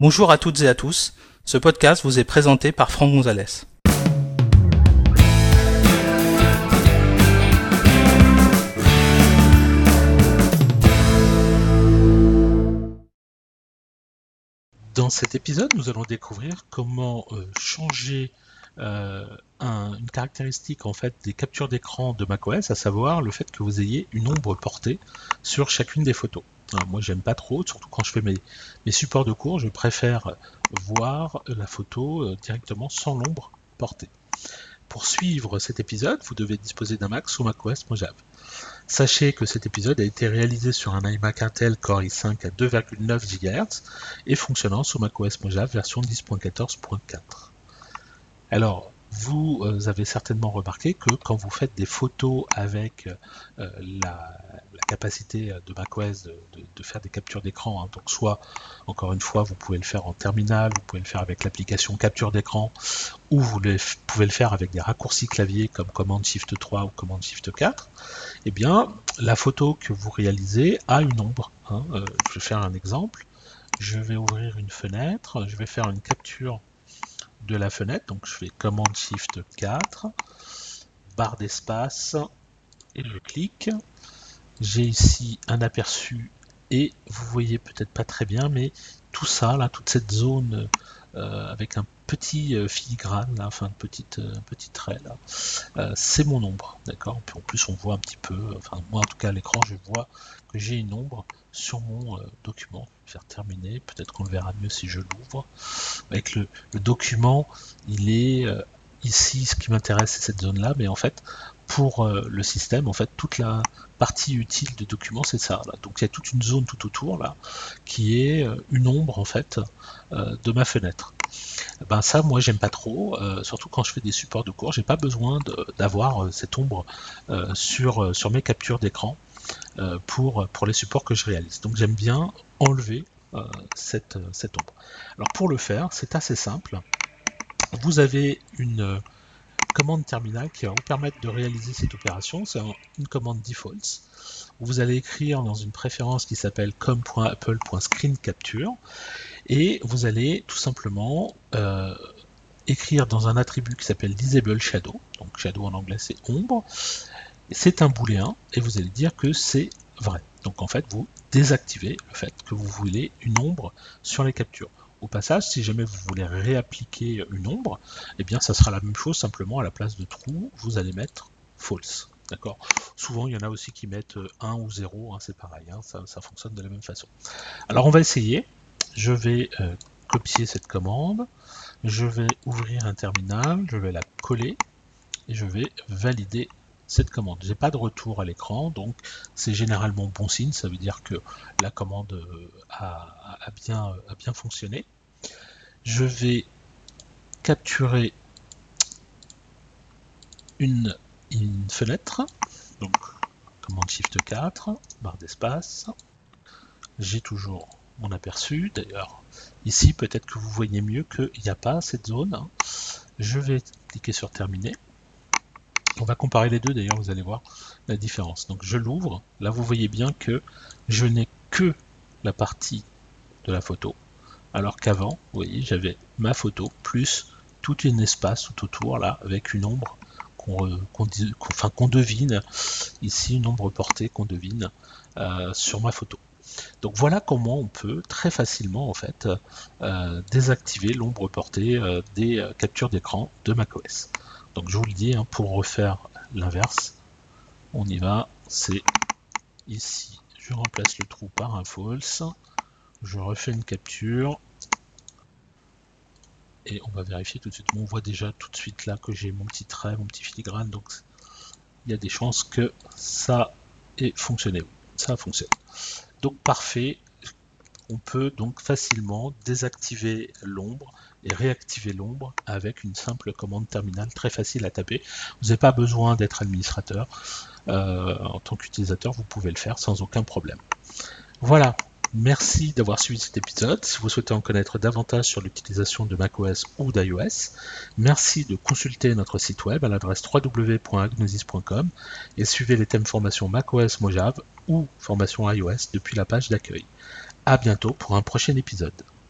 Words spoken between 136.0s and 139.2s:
assez simple. Vous avez une